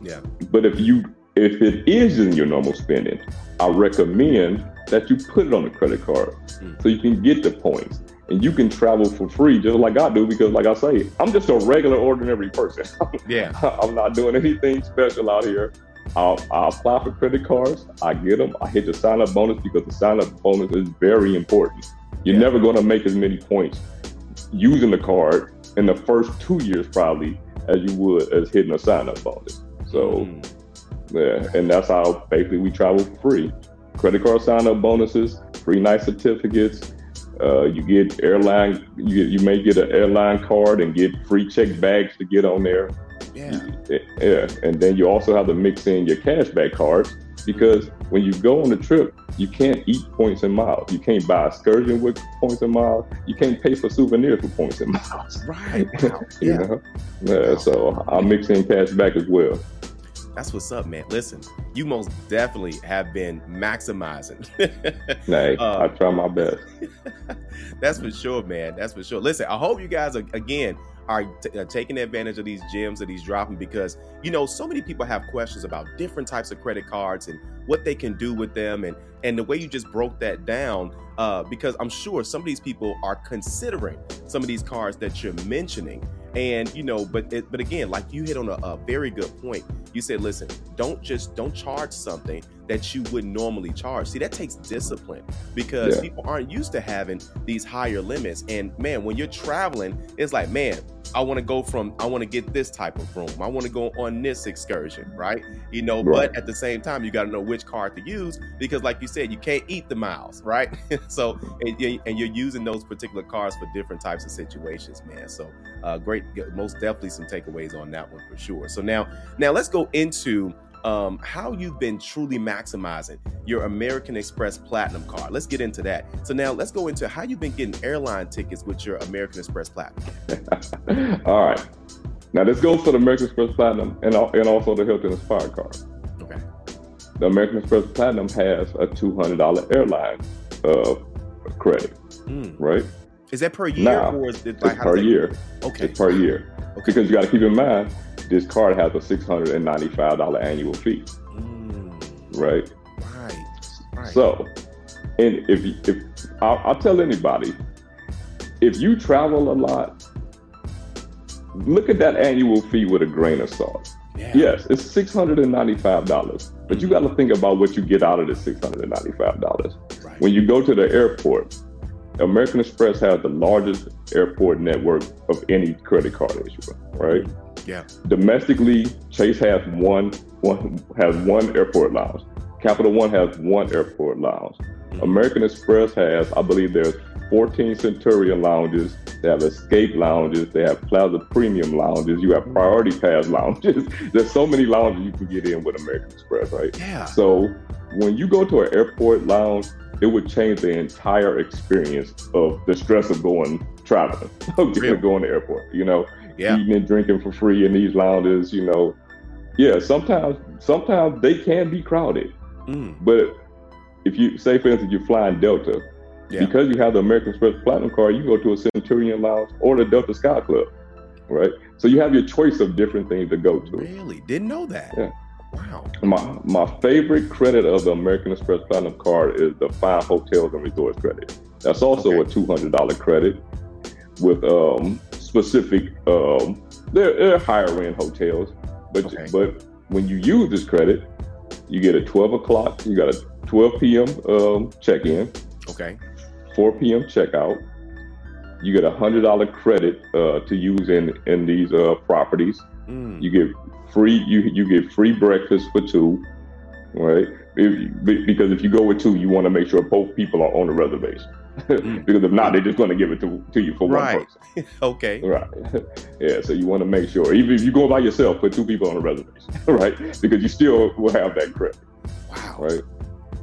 Yeah. 0.00 0.20
But 0.52 0.64
if 0.64 0.78
you 0.78 1.04
if 1.34 1.60
it 1.60 1.88
is 1.88 2.20
in 2.20 2.32
your 2.34 2.46
normal 2.46 2.74
spending, 2.74 3.20
I 3.58 3.66
recommend 3.66 4.64
that 4.86 5.10
you 5.10 5.16
put 5.16 5.48
it 5.48 5.52
on 5.52 5.66
a 5.66 5.70
credit 5.70 6.02
card 6.02 6.36
mm. 6.46 6.80
so 6.80 6.88
you 6.88 7.00
can 7.00 7.20
get 7.20 7.42
the 7.42 7.50
points 7.50 8.00
and 8.28 8.42
you 8.42 8.52
can 8.52 8.68
travel 8.68 9.10
for 9.10 9.28
free 9.28 9.60
just 9.60 9.76
like 9.76 9.98
I 9.98 10.08
do 10.10 10.28
because 10.28 10.52
like 10.52 10.66
I 10.66 10.74
say, 10.74 11.10
I'm 11.18 11.32
just 11.32 11.48
a 11.48 11.56
regular 11.56 11.96
ordinary 11.96 12.50
person. 12.50 12.84
yeah. 13.28 13.50
I'm 13.82 13.96
not 13.96 14.14
doing 14.14 14.36
anything 14.36 14.84
special 14.84 15.28
out 15.28 15.44
here. 15.44 15.72
I'll, 16.14 16.38
I'll, 16.50 16.68
apply 16.68 17.04
for 17.04 17.12
credit 17.12 17.44
cards. 17.44 17.86
I 18.02 18.14
get 18.14 18.38
them. 18.38 18.56
I 18.60 18.68
hit 18.68 18.86
the 18.86 18.94
sign 18.94 19.20
up 19.20 19.32
bonus 19.34 19.62
because 19.62 19.84
the 19.84 19.92
sign 19.92 20.20
up 20.20 20.42
bonus 20.42 20.74
is 20.74 20.88
very 21.00 21.34
important. 21.34 21.84
You're 22.24 22.36
yeah. 22.36 22.42
never 22.42 22.58
going 22.58 22.76
to 22.76 22.82
make 22.82 23.06
as 23.06 23.16
many 23.16 23.38
points 23.38 23.80
using 24.52 24.90
the 24.90 24.98
card 24.98 25.54
in 25.76 25.86
the 25.86 25.94
first 25.94 26.40
two 26.40 26.62
years 26.62 26.86
probably 26.88 27.38
as 27.68 27.78
you 27.82 27.94
would 27.96 28.32
as 28.32 28.50
hitting 28.50 28.72
a 28.72 28.78
sign 28.78 29.08
up 29.08 29.22
bonus. 29.22 29.62
So, 29.86 30.26
mm. 30.26 30.52
yeah, 31.12 31.58
and 31.58 31.70
that's 31.70 31.88
how 31.88 32.26
basically 32.30 32.58
we 32.58 32.70
travel 32.70 33.04
for 33.04 33.16
free. 33.16 33.52
Credit 33.96 34.22
card 34.22 34.42
sign 34.42 34.66
up 34.66 34.80
bonuses, 34.80 35.40
free 35.64 35.80
night 35.80 36.02
certificates. 36.02 36.92
Uh, 37.40 37.64
you 37.64 37.82
get 37.82 38.22
airline. 38.22 38.88
You 38.96 39.24
get, 39.24 39.28
you 39.28 39.44
may 39.44 39.62
get 39.62 39.76
an 39.76 39.92
airline 39.92 40.42
card 40.44 40.80
and 40.80 40.94
get 40.94 41.12
free 41.26 41.48
check 41.48 41.78
bags 41.80 42.16
to 42.18 42.24
get 42.24 42.44
on 42.44 42.62
there. 42.62 42.90
Yeah. 43.34 43.68
Yeah. 44.20 44.48
And 44.62 44.80
then 44.80 44.96
you 44.96 45.08
also 45.08 45.36
have 45.36 45.46
to 45.46 45.54
mix 45.54 45.86
in 45.86 46.06
your 46.06 46.16
cashback 46.16 46.72
cards 46.72 47.16
because 47.44 47.90
when 48.10 48.22
you 48.22 48.32
go 48.32 48.62
on 48.62 48.72
a 48.72 48.76
trip, 48.76 49.18
you 49.36 49.48
can't 49.48 49.82
eat 49.86 50.02
points 50.12 50.42
and 50.42 50.54
miles. 50.54 50.92
You 50.92 50.98
can't 50.98 51.26
buy 51.26 51.46
excursion 51.46 52.00
with 52.00 52.18
points 52.40 52.62
and 52.62 52.72
miles. 52.72 53.06
You 53.26 53.34
can't 53.34 53.62
pay 53.62 53.74
for 53.74 53.90
souvenirs 53.90 54.40
for 54.40 54.48
points 54.48 54.80
and 54.80 54.92
miles. 55.12 55.44
Right. 55.46 55.86
Wow. 56.02 56.20
yeah. 56.40 56.56
Know? 56.56 56.82
yeah. 57.22 57.50
Wow. 57.50 57.56
So 57.56 58.04
I'll 58.08 58.22
mix 58.22 58.48
in 58.50 58.66
cash 58.66 58.90
back 58.90 59.16
as 59.16 59.26
well. 59.26 59.58
That's 60.36 60.52
what's 60.52 60.70
up, 60.70 60.84
man. 60.84 61.04
Listen, 61.08 61.40
you 61.74 61.86
most 61.86 62.10
definitely 62.28 62.74
have 62.84 63.14
been 63.14 63.40
maximizing. 63.48 64.46
hey, 65.26 65.56
um, 65.56 65.82
I 65.82 65.88
try 65.88 66.10
my 66.10 66.28
best. 66.28 66.58
that's 67.80 67.98
for 67.98 68.10
sure, 68.10 68.42
man. 68.42 68.76
That's 68.76 68.92
for 68.92 69.02
sure. 69.02 69.18
Listen, 69.18 69.46
I 69.46 69.56
hope 69.56 69.80
you 69.80 69.88
guys 69.88 70.14
are 70.14 70.26
again 70.34 70.76
are 71.08 71.24
t- 71.24 71.58
uh, 71.58 71.64
taking 71.64 71.98
advantage 71.98 72.38
of 72.38 72.44
these 72.44 72.62
gems 72.72 72.98
that 72.98 73.08
he's 73.08 73.22
dropping 73.22 73.56
because 73.56 73.98
you 74.22 74.30
know 74.30 74.46
so 74.46 74.66
many 74.66 74.82
people 74.82 75.04
have 75.04 75.22
questions 75.30 75.64
about 75.64 75.86
different 75.96 76.28
types 76.28 76.50
of 76.50 76.60
credit 76.60 76.86
cards 76.86 77.28
and 77.28 77.38
what 77.66 77.84
they 77.84 77.94
can 77.94 78.16
do 78.16 78.34
with 78.34 78.54
them 78.54 78.84
and 78.84 78.96
and 79.24 79.38
the 79.38 79.44
way 79.44 79.56
you 79.56 79.68
just 79.68 79.90
broke 79.90 80.18
that 80.20 80.44
down 80.44 80.94
uh, 81.18 81.42
because 81.44 81.74
i'm 81.80 81.88
sure 81.88 82.22
some 82.22 82.40
of 82.40 82.46
these 82.46 82.60
people 82.60 82.96
are 83.02 83.16
considering 83.16 83.98
some 84.26 84.42
of 84.42 84.48
these 84.48 84.62
cards 84.62 84.96
that 84.98 85.22
you're 85.22 85.32
mentioning. 85.44 86.06
And 86.34 86.72
you 86.74 86.82
know 86.82 87.06
but 87.06 87.32
it, 87.32 87.50
but 87.50 87.60
again 87.60 87.88
like 87.88 88.12
you 88.12 88.24
hit 88.24 88.36
on 88.36 88.50
a, 88.50 88.58
a, 88.62 88.76
very 88.76 89.10
good 89.10 89.32
point. 89.40 89.64
You 89.94 90.02
said 90.02 90.20
listen 90.20 90.48
don't 90.74 91.02
just 91.02 91.34
don't 91.34 91.54
charge 91.54 91.92
something 91.92 92.44
that 92.68 92.94
you 92.94 93.02
would 93.12 93.24
normally 93.24 93.72
charge 93.72 94.08
see 94.08 94.18
that 94.18 94.32
takes 94.32 94.54
discipline 94.56 95.24
because 95.54 95.96
yeah. 95.96 96.02
people 96.02 96.24
aren't 96.26 96.50
used 96.50 96.72
to 96.72 96.80
having 96.80 97.20
these 97.44 97.64
higher 97.64 98.00
limits 98.00 98.44
and 98.48 98.76
man 98.78 99.04
when 99.04 99.16
you're 99.16 99.26
traveling 99.26 99.98
it's 100.18 100.32
like 100.32 100.48
man 100.50 100.78
I 101.14 101.20
want 101.20 101.38
to 101.38 101.42
go 101.42 101.62
from 101.62 101.94
I 101.98 102.06
want 102.06 102.22
to 102.22 102.26
get 102.26 102.52
this 102.52 102.70
type 102.70 102.98
of 102.98 103.16
room. 103.16 103.30
I 103.40 103.46
want 103.46 103.64
to 103.64 103.72
go 103.72 103.90
on 103.98 104.22
this 104.22 104.46
excursion, 104.46 105.10
right? 105.14 105.42
You 105.70 105.82
know, 105.82 106.02
right. 106.02 106.30
but 106.30 106.36
at 106.36 106.46
the 106.46 106.54
same 106.54 106.80
time, 106.80 107.04
you 107.04 107.10
got 107.10 107.24
to 107.24 107.30
know 107.30 107.40
which 107.40 107.64
card 107.64 107.96
to 107.96 108.02
use 108.02 108.40
because, 108.58 108.82
like 108.82 109.00
you 109.00 109.08
said, 109.08 109.30
you 109.30 109.38
can't 109.38 109.64
eat 109.68 109.88
the 109.88 109.94
miles, 109.94 110.42
right? 110.42 110.74
so 111.08 111.38
and, 111.60 112.00
and, 112.06 112.18
you're 112.18 112.28
using 112.28 112.64
those 112.64 112.84
particular 112.84 113.22
cards 113.22 113.56
for 113.56 113.66
different 113.74 114.00
types 114.00 114.24
of 114.24 114.30
situations, 114.30 115.02
man. 115.06 115.28
So 115.28 115.50
uh, 115.82 115.98
great, 115.98 116.24
most 116.54 116.74
definitely 116.74 117.10
some 117.10 117.26
takeaways 117.26 117.74
on 117.74 117.90
that 117.92 118.10
one 118.12 118.22
for 118.28 118.36
sure. 118.36 118.68
So 118.68 118.80
now, 118.80 119.08
now 119.38 119.52
let's 119.52 119.68
go 119.68 119.88
into 119.92 120.54
um, 120.86 121.18
how 121.18 121.52
you've 121.52 121.80
been 121.80 121.98
truly 121.98 122.38
maximizing 122.38 123.18
your 123.44 123.64
American 123.64 124.16
Express 124.16 124.56
Platinum 124.56 125.04
card. 125.06 125.32
Let's 125.32 125.46
get 125.46 125.60
into 125.60 125.82
that. 125.82 126.06
So 126.24 126.32
now 126.32 126.52
let's 126.52 126.70
go 126.70 126.86
into 126.86 127.08
how 127.08 127.22
you've 127.22 127.40
been 127.40 127.56
getting 127.56 127.84
airline 127.84 128.28
tickets 128.28 128.62
with 128.62 128.86
your 128.86 128.96
American 128.98 129.40
Express 129.40 129.68
Platinum. 129.68 131.22
All 131.26 131.44
right. 131.44 131.68
Now 132.32 132.44
this 132.44 132.60
goes 132.60 132.84
for 132.84 132.92
the 132.92 132.98
American 132.98 133.26
Express 133.26 133.50
Platinum 133.56 133.98
and, 134.02 134.14
and 134.14 134.46
also 134.46 134.76
the 134.76 134.84
Hilton 134.84 135.10
Inspired 135.10 135.52
card. 135.52 135.76
Okay. 136.22 136.40
The 137.18 137.26
American 137.26 137.58
Express 137.58 137.84
Platinum 137.92 138.28
has 138.28 138.70
a 138.76 138.86
$200 138.86 139.76
airline 139.76 140.20
uh, 140.62 140.94
credit, 141.58 141.98
mm. 142.28 142.54
right? 142.60 142.84
Is 143.32 143.40
that 143.40 143.52
per 143.52 143.66
year 143.66 143.84
now, 143.84 144.12
or 144.12 144.28
is 144.28 144.46
it 144.46 144.62
like 144.62 144.78
per 144.78 144.96
year? 144.96 145.36
Okay. 145.64 145.86
It's 145.86 145.98
per 145.98 146.10
year. 146.10 146.54
Okay. 146.60 146.82
Because 146.86 147.10
you 147.10 147.16
got 147.16 147.24
to 147.24 147.30
keep 147.30 147.42
in 147.42 147.56
mind 147.56 147.92
this 148.28 148.46
card 148.46 148.78
has 148.78 148.92
a 148.94 149.16
$695 149.16 150.44
annual 150.44 150.74
fee. 150.74 151.02
Mm. 151.30 152.36
Right? 152.36 152.70
Right. 153.14 153.36
Right. 153.92 154.12
So, 154.12 154.46
and 155.18 155.48
if, 155.48 155.88
if 155.88 156.02
I'll, 156.42 156.60
I'll 156.64 156.78
tell 156.78 157.00
anybody, 157.00 157.54
if 158.60 158.78
you 158.78 158.96
travel 158.98 159.50
a 159.50 159.54
lot, 159.54 160.04
look 161.54 161.88
at 161.88 161.98
that 161.98 162.16
annual 162.16 162.62
fee 162.62 162.84
with 162.84 163.02
a 163.02 163.06
grain 163.06 163.40
of 163.40 163.50
salt. 163.50 163.88
Yeah. 164.16 164.32
Yes, 164.34 164.66
it's 164.70 164.82
six 164.82 165.12
hundred 165.12 165.38
and 165.38 165.52
ninety-five 165.52 166.06
dollars, 166.06 166.52
but 166.68 166.80
you 166.80 166.88
got 166.88 167.00
to 167.00 167.14
think 167.16 167.32
about 167.32 167.58
what 167.58 167.76
you 167.76 167.82
get 167.82 168.02
out 168.02 168.18
of 168.18 168.28
the 168.28 168.34
six 168.34 168.60
hundred 168.60 168.82
and 168.82 168.90
ninety-five 168.90 169.42
dollars. 169.42 169.74
Right. 170.02 170.18
When 170.20 170.32
you 170.32 170.46
go 170.46 170.62
to 170.62 170.74
the 170.74 170.90
airport, 170.90 171.54
American 172.18 172.60
Express 172.60 172.98
has 173.00 173.20
the 173.20 173.28
largest 173.28 173.88
airport 174.14 174.60
network 174.60 175.02
of 175.28 175.44
any 175.50 175.74
credit 175.74 176.14
card 176.14 176.32
issuer, 176.32 176.76
right? 176.94 177.26
Yeah. 177.66 177.84
Domestically, 178.08 178.86
Chase 179.10 179.38
has 179.40 179.66
one, 179.68 180.12
one 180.40 180.82
has 180.98 181.16
one 181.16 181.56
airport 181.56 181.92
lounge. 181.92 182.22
Capital 182.60 182.92
One 182.92 183.10
has 183.10 183.38
one 183.38 183.72
airport 183.74 184.18
lounge. 184.18 184.56
Mm-hmm. 184.56 185.02
American 185.02 185.42
Express 185.42 185.92
has, 185.94 186.32
I 186.32 186.42
believe, 186.42 186.72
there's 186.72 186.94
14 187.30 187.74
Centurion 187.76 188.40
lounges. 188.40 188.96
They 189.22 189.28
have 189.28 189.42
escape 189.42 189.94
lounges. 189.94 190.50
They 190.52 190.62
have 190.62 190.80
Plaza 190.82 191.18
Premium 191.18 191.76
lounges. 191.76 192.20
You 192.22 192.32
have 192.32 192.44
Priority 192.52 192.98
Pass 192.98 193.28
lounges. 193.28 193.84
There's 194.12 194.30
so 194.30 194.46
many 194.46 194.64
lounges 194.64 195.04
you 195.04 195.12
can 195.12 195.26
get 195.26 195.48
in 195.48 195.64
with 195.64 195.80
American 195.80 196.12
Express, 196.12 196.52
right? 196.52 196.76
Yeah. 196.78 197.04
So 197.04 197.48
when 197.94 198.16
you 198.16 198.28
go 198.28 198.44
to 198.44 198.62
an 198.62 198.74
airport 198.74 199.26
lounge, 199.26 199.66
it 200.00 200.06
would 200.06 200.28
change 200.28 200.60
the 200.60 200.78
entire 200.78 201.38
experience 201.38 202.28
of 202.34 202.60
the 202.66 202.76
stress 202.76 203.10
of 203.10 203.22
going 203.22 203.66
traveling, 203.84 204.30
going 204.56 204.74
to 204.74 204.80
the 204.80 205.26
airport. 205.26 205.74
You 205.74 205.84
know, 205.84 206.06
yeah. 206.38 206.56
eating 206.56 206.74
and 206.74 206.86
drinking 206.86 207.20
for 207.20 207.32
free 207.32 207.64
in 207.64 207.72
these 207.72 207.94
lounges, 207.94 208.52
you 208.52 208.64
know. 208.64 208.94
Yeah, 209.58 209.78
sometimes 209.78 210.36
sometimes 210.58 211.22
they 211.22 211.38
can 211.38 211.70
be 211.70 211.82
crowded. 211.82 212.34
Mm. 212.66 212.96
But 213.00 213.34
if 214.04 214.18
you 214.18 214.38
say 214.38 214.58
for 214.58 214.68
instance 214.68 214.92
you're 214.92 215.06
flying 215.06 215.40
Delta, 215.40 215.80
yeah. 216.30 216.40
because 216.40 216.68
you 216.68 216.80
have 216.80 216.94
the 216.94 217.00
American 217.00 217.30
Express 217.30 217.54
Platinum 217.64 217.90
card, 217.90 218.16
you 218.16 218.24
go 218.24 218.36
to 218.36 218.52
a 218.52 218.56
Centurion 218.56 219.22
Lounge 219.22 219.50
or 219.60 219.76
the 219.76 219.84
Delta 219.84 220.14
Sky 220.14 220.40
Club. 220.40 220.68
Right? 221.28 221.50
So 221.78 221.88
you 221.88 222.00
have 222.00 222.14
your 222.14 222.24
choice 222.24 222.60
of 222.60 222.76
different 222.76 223.08
things 223.08 223.30
to 223.30 223.36
go 223.36 223.58
to. 223.58 223.76
Really? 223.76 224.20
Didn't 224.28 224.48
know 224.48 224.66
that. 224.66 224.94
Yeah. 224.96 225.10
Wow. 225.52 225.90
My 226.02 226.38
my 226.44 226.80
favorite 226.80 227.30
credit 227.30 227.64
of 227.64 227.84
the 227.84 227.92
American 227.92 228.32
Express 228.32 228.60
Platinum 228.68 228.98
card 228.98 229.40
is 229.40 229.54
the 229.58 229.68
Fine 229.70 230.02
Hotels 230.02 230.52
and 230.52 230.62
Resorts 230.62 231.00
credit. 231.00 231.38
That's 231.60 231.82
also 231.82 232.12
okay. 232.12 232.20
a 232.20 232.32
two 232.32 232.46
hundred 232.46 232.72
dollar 232.72 232.94
credit 232.94 233.42
with 234.20 234.44
um 234.44 235.00
specific. 235.36 235.92
Um, 236.06 236.62
they're, 236.92 237.14
they're 237.14 237.38
higher 237.38 237.82
end 237.82 237.96
hotels, 237.96 238.52
but 238.92 239.04
okay. 239.06 239.26
but 239.30 239.64
when 239.88 240.08
you 240.08 240.16
use 240.16 240.50
this 240.50 240.64
credit, 240.64 241.08
you 241.68 241.80
get 241.80 241.94
a 241.94 242.02
12 242.02 242.32
o'clock. 242.34 242.84
You 242.86 242.96
got 242.96 243.14
a 243.14 243.20
12 243.46 243.80
p.m. 243.80 244.08
Um, 244.28 244.72
check 244.80 245.04
in. 245.04 245.30
Okay. 245.68 245.98
4 246.54 246.72
p.m. 246.78 247.02
checkout. 247.02 247.62
You 248.62 248.72
get 248.72 248.84
a 248.84 248.90
hundred 248.90 249.22
dollar 249.22 249.46
credit 249.46 250.00
uh, 250.14 250.40
to 250.40 250.56
use 250.56 250.88
in 250.88 251.12
in 251.26 251.44
these 251.44 251.72
uh, 251.72 251.96
properties. 252.06 252.58
Mm. 252.88 253.22
You 253.22 253.30
get 253.30 253.54
free 253.92 254.24
you 254.26 254.40
you 254.40 254.66
get 254.66 254.90
free 254.92 255.12
breakfast 255.12 255.66
for 255.72 255.82
two. 255.82 256.24
right? 256.94 257.28
If, 257.56 258.04
because 258.04 258.52
if 258.52 258.62
you 258.62 258.68
go 258.68 258.82
with 258.82 259.00
two, 259.00 259.16
you 259.16 259.28
want 259.28 259.44
to 259.44 259.50
make 259.50 259.68
sure 259.68 259.82
both 259.82 260.14
people 260.14 260.42
are 260.42 260.54
on 260.54 260.66
the 260.66 260.72
reservation. 260.72 261.34
Mm. 261.60 262.04
because 262.06 262.22
if 262.22 262.30
not, 262.30 262.52
they're 262.52 262.60
just 262.60 262.76
going 262.76 262.90
to 262.90 262.96
give 262.96 263.10
it 263.10 263.20
to, 263.20 263.42
to 263.52 263.60
you 263.62 263.74
for 263.76 263.88
right. 263.88 264.16
one 264.16 264.26
person. 264.26 264.66
okay. 264.82 265.20
Right. 265.22 265.48
yeah. 266.20 266.40
So 266.42 266.52
you 266.52 266.66
want 266.66 266.82
to 266.82 266.86
make 266.86 267.08
sure, 267.08 267.32
even 267.34 267.54
if 267.54 267.62
you 267.62 267.72
go 267.72 267.88
by 267.88 268.00
yourself, 268.00 268.40
put 268.40 268.52
two 268.52 268.64
people 268.64 268.88
on 268.88 268.96
the 268.96 269.00
reservation, 269.00 269.52
right? 269.66 269.96
Because 270.20 270.42
you 270.42 270.48
still 270.48 270.94
will 270.96 271.12
have 271.12 271.34
that 271.36 271.54
credit. 271.54 271.78
Wow. 272.30 272.56
Right. 272.58 272.82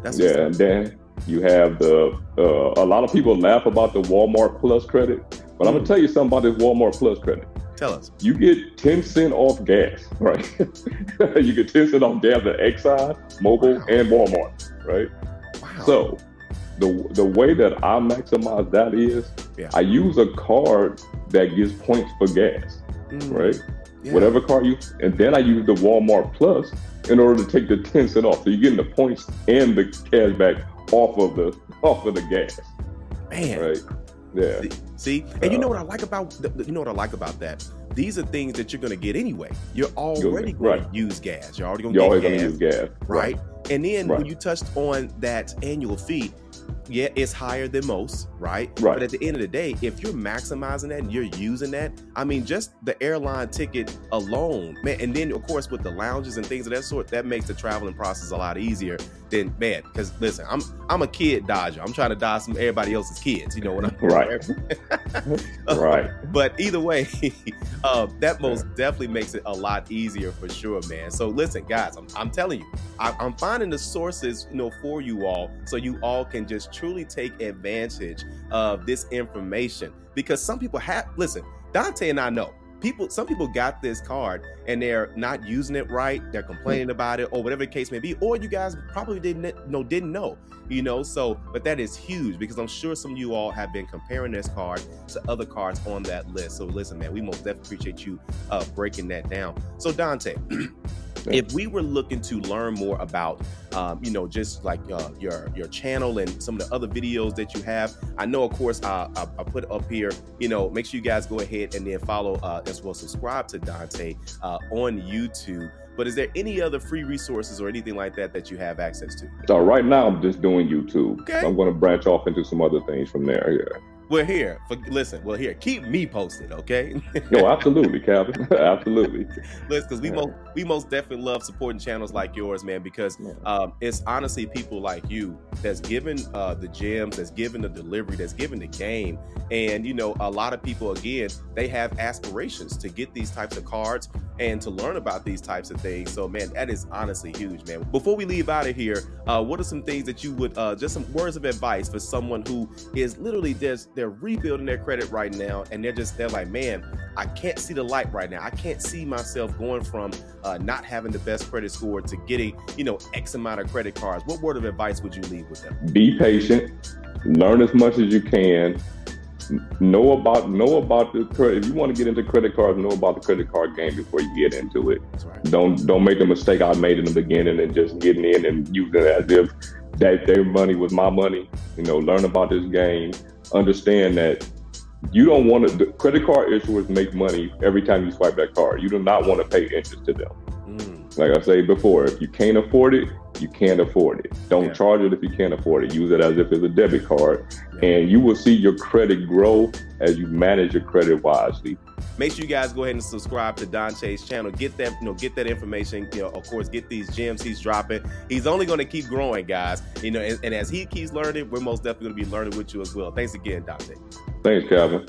That's 0.04 0.20
yeah. 0.20 0.42
And 0.42 0.56
then 0.56 1.00
you 1.26 1.42
have 1.42 1.80
the 1.80 2.20
uh, 2.38 2.82
a 2.82 2.86
lot 2.86 3.04
of 3.04 3.12
people 3.12 3.38
laugh 3.38 3.66
about 3.66 3.94
the 3.94 4.02
Walmart 4.04 4.60
Plus 4.60 4.86
credit, 4.86 5.28
but 5.30 5.66
mm. 5.66 5.68
I'm 5.68 5.74
gonna 5.74 5.86
tell 5.86 5.98
you 5.98 6.08
something 6.08 6.38
about 6.38 6.44
this 6.44 6.62
Walmart 6.62 6.98
Plus 6.98 7.18
credit. 7.20 7.48
Tell 7.76 7.94
us. 7.94 8.12
You 8.20 8.34
get 8.36 8.78
10 8.78 9.04
cent 9.04 9.34
off 9.34 9.64
gas, 9.66 10.06
right? 10.20 10.48
you 11.36 11.54
get 11.54 11.72
10 11.72 11.92
cent 11.92 12.04
off 12.04 12.22
gas 12.22 12.38
at 12.46 12.60
Exxon, 12.60 13.18
Mobil, 13.42 13.80
wow. 13.80 13.86
and 13.90 14.10
Walmart, 14.10 14.86
right? 14.86 15.10
Wow. 15.62 15.86
So 15.86 16.18
the 16.80 17.08
the 17.12 17.26
way 17.26 17.54
that 17.54 17.84
I 17.84 18.00
maximize 18.00 18.70
that 18.72 18.94
is 18.94 19.32
yeah. 19.58 19.70
I 19.74 19.82
use 19.82 20.18
a 20.18 20.28
card 20.34 21.02
that 21.30 21.56
gives 21.56 21.74
points 21.74 22.12
for 22.18 22.28
gas, 22.28 22.82
mm. 23.10 23.32
right? 23.32 23.60
Yeah. 24.04 24.14
Whatever 24.14 24.42
card 24.42 24.66
you, 24.66 24.78
and 25.00 25.18
then 25.18 25.36
I 25.36 25.40
use 25.40 25.66
the 25.66 25.76
Walmart 25.76 26.34
Plus 26.34 26.72
in 27.10 27.20
order 27.20 27.44
to 27.44 27.50
take 27.50 27.70
the 27.70 27.78
10 27.78 28.10
cent 28.10 28.26
off. 28.26 28.44
So 28.44 28.50
you're 28.50 28.60
getting 28.60 28.78
the 28.78 28.96
points 28.96 29.30
and 29.48 29.78
the 29.78 29.86
cash 30.12 30.38
back 30.38 30.64
off 30.92 31.18
of 31.18 31.36
the 31.36 31.58
off 31.82 32.06
of 32.06 32.16
the 32.16 32.22
gas. 32.24 32.60
Man, 33.30 33.60
right? 33.60 34.03
Yeah. 34.34 34.62
See, 34.98 35.26
and 35.42 35.52
you 35.52 35.58
know 35.58 35.68
what 35.68 35.78
I 35.78 35.82
like 35.82 36.02
about 36.02 36.36
you 36.42 36.72
know 36.72 36.80
what 36.80 36.90
I 36.90 36.94
like 36.94 37.14
about 37.14 37.40
that. 37.40 37.66
These 37.94 38.18
are 38.18 38.24
things 38.24 38.54
that 38.54 38.74
you're 38.74 38.82
going 38.82 38.92
to 38.92 38.98
get 38.98 39.16
anyway. 39.16 39.52
You're 39.74 39.90
already 39.90 40.54
going 40.54 40.82
right. 40.82 40.92
to 40.92 40.98
use 40.98 41.20
gas. 41.20 41.60
You're 41.60 41.68
already 41.68 41.84
going 41.84 41.94
to 41.94 42.22
gas, 42.22 42.42
use 42.42 42.58
gas, 42.58 42.90
right? 43.08 43.36
right? 43.36 43.40
And 43.70 43.86
then 43.86 44.08
right. 44.08 44.18
when 44.18 44.26
you 44.26 44.36
touched 44.36 44.66
on 44.76 45.14
that 45.20 45.54
annual 45.64 45.96
fee, 45.96 46.34
yeah, 46.90 47.10
it's 47.16 47.32
higher 47.32 47.68
than 47.68 47.86
most, 47.86 48.28
right? 48.40 48.68
Right. 48.82 48.96
But 48.96 49.04
at 49.04 49.10
the 49.12 49.26
end 49.26 49.36
of 49.36 49.42
the 49.42 49.48
day, 49.48 49.76
if 49.82 50.02
you're 50.02 50.14
maximizing 50.14 50.90
that 50.90 51.00
and 51.00 51.12
you're 51.12 51.24
using 51.24 51.72
that, 51.72 51.94
I 52.16 52.24
mean, 52.24 52.46
just 52.46 52.74
the 52.84 53.02
airline 53.02 53.50
ticket 53.50 53.96
alone, 54.12 54.78
man, 54.84 55.00
and 55.00 55.16
then 55.16 55.32
of 55.32 55.44
course 55.44 55.70
with 55.72 55.84
the 55.84 55.92
lounges 55.92 56.38
and 56.38 56.46
things 56.46 56.68
of 56.68 56.74
that 56.74 56.84
sort, 56.84 57.08
that 57.10 57.26
makes 57.26 57.48
the 57.48 57.54
traveling 57.54 57.94
process 57.94 58.32
a 58.32 58.38
lot 58.38 58.58
easier 58.58 58.98
than 59.34 59.54
man. 59.60 59.82
Because 59.82 60.14
listen, 60.22 60.46
I'm 60.50 60.62
I'm 60.90 61.02
a 61.02 61.08
kid 61.08 61.48
dodger. 61.48 61.82
I'm 61.82 61.92
trying 61.92 62.12
to 62.12 62.16
dodge 62.16 62.44
some 62.44 62.54
everybody 62.54 62.94
else's 62.94 63.20
kids. 63.20 63.56
You 63.56 63.64
know 63.64 63.74
what 63.74 63.86
I'm 63.86 63.98
right. 64.00 64.44
right. 65.76 66.10
But 66.32 66.60
either 66.60 66.80
way, 66.80 67.08
uh, 67.84 68.08
that 68.20 68.40
most 68.40 68.66
yeah. 68.66 68.76
definitely 68.76 69.08
makes 69.08 69.34
it 69.34 69.44
a 69.46 69.54
lot 69.54 69.92
easier 69.92 70.32
for 70.32 70.48
sure, 70.48 70.82
man. 70.88 71.12
So 71.12 71.28
listen, 71.28 71.66
guys, 71.66 71.98
I'm, 71.98 72.08
I'm 72.16 72.30
telling 72.30 72.62
you, 72.62 72.72
I, 73.00 73.16
I'm 73.20 73.34
finding 73.34 73.70
the 73.70 73.80
sources, 73.80 74.48
you 74.52 74.58
know, 74.58 74.72
for 74.82 75.02
you 75.02 75.26
all, 75.26 75.52
so 75.66 75.76
you 75.76 76.00
all 76.02 76.24
can 76.24 76.48
just 76.48 76.72
truly 76.72 77.04
take 77.04 77.42
advantage 77.42 78.24
of 78.52 78.86
this 78.86 79.08
information 79.12 79.94
because 80.14 80.42
some 80.42 80.60
people 80.60 80.80
have 80.80 81.10
listen 81.18 81.44
dante 81.72 82.10
and 82.10 82.20
i 82.20 82.30
know 82.30 82.54
people 82.84 83.10
some 83.10 83.26
people 83.26 83.48
got 83.48 83.82
this 83.82 84.02
card 84.02 84.44
and 84.68 84.82
they're 84.82 85.10
not 85.16 85.42
using 85.48 85.76
it 85.76 85.90
right 85.90 86.22
they're 86.34 86.44
complaining 86.44 86.90
about 86.90 87.22
it 87.22 87.30
or 87.32 87.42
whatever 87.42 87.66
the 87.66 87.72
case 87.72 87.92
may 87.92 88.00
be 88.00 88.14
or 88.16 88.36
you 88.36 88.50
guys 88.50 88.76
probably 88.92 89.22
didn't 89.22 89.70
know 89.70 89.84
didn't 89.84 90.12
know 90.12 90.38
you 90.70 90.82
know? 90.82 91.04
So 91.04 91.40
but 91.52 91.64
that 91.64 91.80
is 91.80 91.96
huge 91.96 92.38
because 92.38 92.58
i'm 92.58 92.68
sure 92.68 92.96
some 92.96 93.12
of 93.14 93.18
you 93.18 93.34
all 93.34 93.52
have 93.52 93.72
been 93.72 93.86
comparing 93.86 94.34
this 94.34 94.50
card 94.50 94.82
to 95.10 95.22
other 95.30 95.46
cards 95.46 95.80
on 95.88 96.04
that 96.04 96.28
list. 96.34 96.58
So 96.58 96.66
listen 96.66 97.00
man 97.00 97.14
we 97.14 97.22
most 97.22 97.38
definitely 97.38 97.76
appreciate 97.76 98.06
you 98.06 98.20
uh 98.52 98.66
breaking 98.76 99.08
that 99.10 99.30
down. 99.30 99.56
So 99.78 99.92
dante 99.94 100.36
if 101.32 101.52
we 101.54 101.68
were 101.68 101.82
looking 101.82 102.22
to 102.22 102.40
learn 102.42 102.74
more 102.74 102.98
about 103.00 103.42
um, 103.74 104.00
you 104.04 104.12
know 104.12 104.28
just 104.28 104.64
like 104.64 104.80
uh, 104.92 105.10
your 105.20 105.50
your 105.56 105.68
channel 105.68 106.20
and 106.20 106.42
some 106.42 106.60
of 106.60 106.68
the 106.68 106.76
other 106.76 106.88
videos 106.88 107.36
that 107.36 107.54
you 107.54 107.62
have 107.64 107.94
i 108.18 108.26
know 108.26 108.44
of 108.44 108.52
course 108.54 108.82
I, 108.84 109.10
I, 109.16 109.28
I 109.40 109.44
put 109.44 109.70
up 109.72 109.90
here 109.90 110.12
you 110.40 110.48
know 110.48 110.70
make 110.70 110.86
sure 110.86 110.98
you 110.98 111.04
guys 111.04 111.26
go 111.26 111.40
ahead 111.40 111.76
and 111.76 111.86
then 111.86 112.00
follow 112.00 112.36
uh, 112.36 112.62
as 112.66 112.82
well 112.82 112.94
subscribe 112.94 113.48
to 113.50 113.60
dante 113.60 114.16
uh, 114.42 114.58
on 114.72 115.02
youtube. 115.02 115.72
But 115.96 116.08
is 116.08 116.16
there 116.16 116.30
any 116.36 116.60
other 116.60 116.80
free 116.80 117.04
resources 117.04 117.62
or 117.62 117.70
anything 117.70 117.96
like 117.96 118.16
that 118.16 118.34
that 118.34 118.50
you 118.50 118.58
have 118.58 118.80
access 118.80 119.14
to? 119.22 119.30
So 119.48 119.60
right 119.60 119.86
now 119.86 120.08
i'm 120.08 120.22
just 120.22 120.42
doing 120.42 120.68
youtube. 120.68 121.22
Okay. 121.22 121.40
i'm 121.46 121.56
going 121.56 121.72
to 121.72 121.80
branch 121.80 122.08
off 122.08 122.28
into 122.28 122.44
some 122.44 122.62
other 122.62 122.82
things 122.82 123.10
from 123.10 123.26
there 123.26 123.52
yeah 123.52 123.80
we're 124.10 124.26
here. 124.26 124.60
For, 124.68 124.76
listen, 124.88 125.24
we're 125.24 125.38
here. 125.38 125.54
Keep 125.54 125.84
me 125.84 126.06
posted, 126.06 126.52
okay? 126.52 127.02
no, 127.32 127.48
absolutely, 127.48 128.00
Calvin. 128.00 128.48
absolutely. 128.58 129.26
Listen, 129.70 129.88
because 129.90 130.02
we 130.02 130.10
yeah. 130.10 130.16
most 130.16 130.34
we 130.56 130.64
most 130.64 130.90
definitely 130.90 131.24
love 131.24 131.44
supporting 131.44 131.80
channels 131.80 132.12
like 132.12 132.36
yours, 132.36 132.64
man. 132.64 132.84
Because 132.84 133.18
um, 133.46 133.74
it's 133.82 134.04
honestly 134.06 134.46
people 134.46 134.82
like 134.82 135.10
you 135.10 135.38
that's 135.62 135.80
given 135.80 136.18
uh, 136.34 136.54
the 136.54 136.68
gems, 136.68 137.18
that's 137.18 137.32
given 137.32 137.62
the 137.62 137.70
delivery, 137.70 138.16
that's 138.16 138.34
given 138.34 138.60
the 138.60 138.68
game, 138.68 139.18
and 139.52 139.86
you 139.86 139.94
know, 139.94 140.16
a 140.20 140.30
lot 140.30 140.54
of 140.54 140.62
people 140.62 140.92
again 140.92 141.14
they 141.54 141.68
have 141.68 142.00
aspirations 142.00 142.78
to 142.78 142.90
get 142.90 143.14
these 143.14 143.32
types 143.32 143.58
of 143.58 143.66
cards 143.66 144.10
and 144.40 144.62
to 144.62 144.70
learn 144.70 144.98
about 144.98 145.26
these 145.26 145.42
types 145.42 145.72
of 145.72 145.80
things. 145.82 146.12
So, 146.12 146.28
man, 146.28 146.52
that 146.54 146.70
is 146.70 146.88
honestly 146.92 147.34
huge, 147.34 147.68
man. 147.68 147.84
Before 147.92 148.16
we 148.16 148.26
leave 148.26 148.50
out 148.50 148.68
of 148.68 148.76
here, 148.76 149.04
uh, 149.28 149.44
what 149.44 149.60
are 149.60 149.64
some 149.64 149.84
things 149.84 150.06
that 150.06 150.24
you 150.24 150.34
would 150.34 150.58
uh, 150.58 150.76
just 150.76 150.94
some 150.94 151.12
words 151.14 151.36
of 151.36 151.46
advice 151.46 151.90
for 151.90 152.00
someone 152.00 152.44
who 152.46 152.70
is 152.96 153.18
literally 153.18 153.54
just 153.54 153.94
they're 153.96 154.10
rebuilding 154.10 154.66
their 154.66 154.78
credit 154.78 155.10
right 155.12 155.34
now 155.34 155.64
and 155.72 155.84
they're 155.84 155.92
just 155.92 156.18
they're 156.18 156.30
like 156.30 156.48
man 156.50 156.84
i 157.18 157.26
can't 157.26 157.60
see 157.60 157.74
the 157.74 157.84
light 157.84 158.12
right 158.14 158.30
now. 158.30 158.44
I 158.44 158.50
can't 158.50 158.82
see 158.82 159.06
myself 159.06 159.58
going 159.58 159.84
from 159.84 160.12
uh, 160.44 160.58
not 160.58 160.86
having 160.86 161.12
the 161.12 161.20
best 161.20 161.50
credit 161.50 161.72
score 161.72 162.02
to 162.02 162.18
getting 162.28 162.58
you 162.78 162.84
know 162.84 162.98
x 163.14 163.36
amount 163.36 163.62
of 163.62 163.72
credit 163.72 163.96
cards. 163.96 164.24
What 164.26 164.42
word 164.42 164.58
of 164.58 164.66
advice 164.66 165.02
would 165.02 165.16
you 165.16 165.22
leave 165.24 165.50
with 165.50 165.62
them? 165.64 165.78
Be 165.92 166.18
patient. 166.18 166.98
Learn 167.26 167.62
as 167.62 167.74
much 167.74 167.98
as 167.98 168.14
you 168.14 168.22
can 168.22 168.82
know 169.80 170.14
about 170.14 170.50
know 170.50 170.78
about 170.78 171.14
the 171.14 171.26
credit. 171.26 171.64
If 171.64 171.66
you 171.66 171.74
want 171.74 171.96
to 171.96 171.98
get 171.98 172.08
into 172.08 172.24
credit 172.24 172.56
cards, 172.56 172.78
know 172.78 172.90
about 172.90 173.16
the 173.16 173.22
credit 173.22 173.52
card 173.52 173.76
game 173.76 173.96
before 173.96 174.22
you 174.22 174.36
get 174.36 174.54
into 174.54 174.92
it. 174.92 175.02
Right. 175.26 175.44
Don't 175.46 175.86
don't 175.86 176.04
make 176.04 176.20
the 176.20 176.26
mistake 176.26 176.62
I 176.62 176.74
made 176.74 177.00
in 177.00 177.06
the 177.06 177.14
beginning 177.14 177.60
and 177.60 177.74
just 177.74 178.00
getting 178.00 178.26
in 178.26 178.46
and 178.46 178.74
using 178.76 179.02
it 179.02 179.08
as 179.08 179.32
if 179.32 179.52
that 179.98 180.26
their 180.26 180.44
money 180.44 180.76
was 180.76 180.92
my 180.92 181.10
money. 181.10 181.50
You 181.78 181.84
know, 181.84 181.98
learn 181.98 182.26
about 182.26 182.50
this 182.50 182.66
game 182.66 183.12
understand 183.54 184.18
that 184.18 184.48
you 185.12 185.26
don't 185.26 185.48
want 185.48 185.68
to. 185.68 185.76
The 185.76 185.86
credit 185.94 186.26
card 186.26 186.50
issuers 186.50 186.90
make 186.90 187.14
money 187.14 187.54
every 187.64 187.82
time 187.82 188.06
you 188.06 188.12
swipe 188.12 188.36
that 188.36 188.54
card. 188.54 188.82
You 188.82 188.90
do 188.90 189.00
not 189.00 189.26
want 189.26 189.42
to 189.42 189.48
pay 189.48 189.64
interest 189.66 190.06
to 190.06 190.14
them. 190.14 190.32
Mm. 190.68 191.18
Like 191.18 191.38
I 191.38 191.42
say 191.42 191.62
before, 191.62 192.06
if 192.06 192.22
you 192.22 192.28
can't 192.28 192.58
afford 192.58 192.96
it, 192.96 193.10
you 193.42 193.48
can't 193.48 193.80
afford 193.80 194.26
it. 194.26 194.34
Don't 194.50 194.66
yeah. 194.66 194.74
charge 194.74 195.02
it 195.02 195.14
if 195.14 195.22
you 195.22 195.30
can't 195.30 195.54
afford 195.54 195.84
it. 195.84 195.94
Use 195.94 196.12
it 196.12 196.22
as 196.22 196.38
if 196.38 196.52
it's 196.52 196.64
a 196.64 196.70
debit 196.70 197.06
card, 197.06 197.46
yeah. 197.76 197.90
and 197.90 198.10
you 198.10 198.20
will 198.20 198.36
see 198.36 198.54
your 198.54 198.76
credit 198.76 199.28
grow 199.28 199.72
as 200.00 200.18
you 200.18 200.28
manage 200.28 200.74
your 200.74 200.84
credit 200.84 201.24
wisely. 201.24 201.78
Make 202.18 202.34
sure 202.34 202.42
you 202.42 202.50
guys 202.50 202.74
go 202.74 202.84
ahead 202.84 202.96
and 202.96 203.04
subscribe 203.04 203.56
to 203.58 203.66
Dante's 203.66 204.28
channel. 204.28 204.52
Get 204.52 204.78
that, 204.78 204.94
you 205.00 205.06
know, 205.06 205.14
get 205.14 205.36
that 205.36 205.48
information. 205.48 206.10
You 206.14 206.24
know, 206.24 206.30
of 206.30 206.46
course, 206.48 206.70
get 206.70 206.90
these 206.90 207.16
gems 207.16 207.42
he's 207.42 207.60
dropping. 207.60 208.04
He's 208.30 208.46
only 208.46 208.66
going 208.66 208.80
to 208.80 208.86
keep 208.86 209.08
growing, 209.08 209.46
guys. 209.46 209.82
You 210.02 210.12
know, 210.12 210.22
and, 210.22 210.40
and 210.44 210.54
as 210.54 210.70
he 210.70 210.86
keeps 210.86 211.14
learning, 211.14 211.50
we're 211.50 211.62
most 211.62 211.84
definitely 211.84 212.10
going 212.10 212.18
to 212.18 212.26
be 212.26 212.32
learning 212.32 212.58
with 212.58 212.74
you 212.74 212.82
as 212.82 212.94
well. 212.94 213.12
Thanks 213.12 213.34
again, 213.34 213.64
Dante. 213.66 213.96
Thanks, 214.44 214.68
Calvin. 214.68 215.08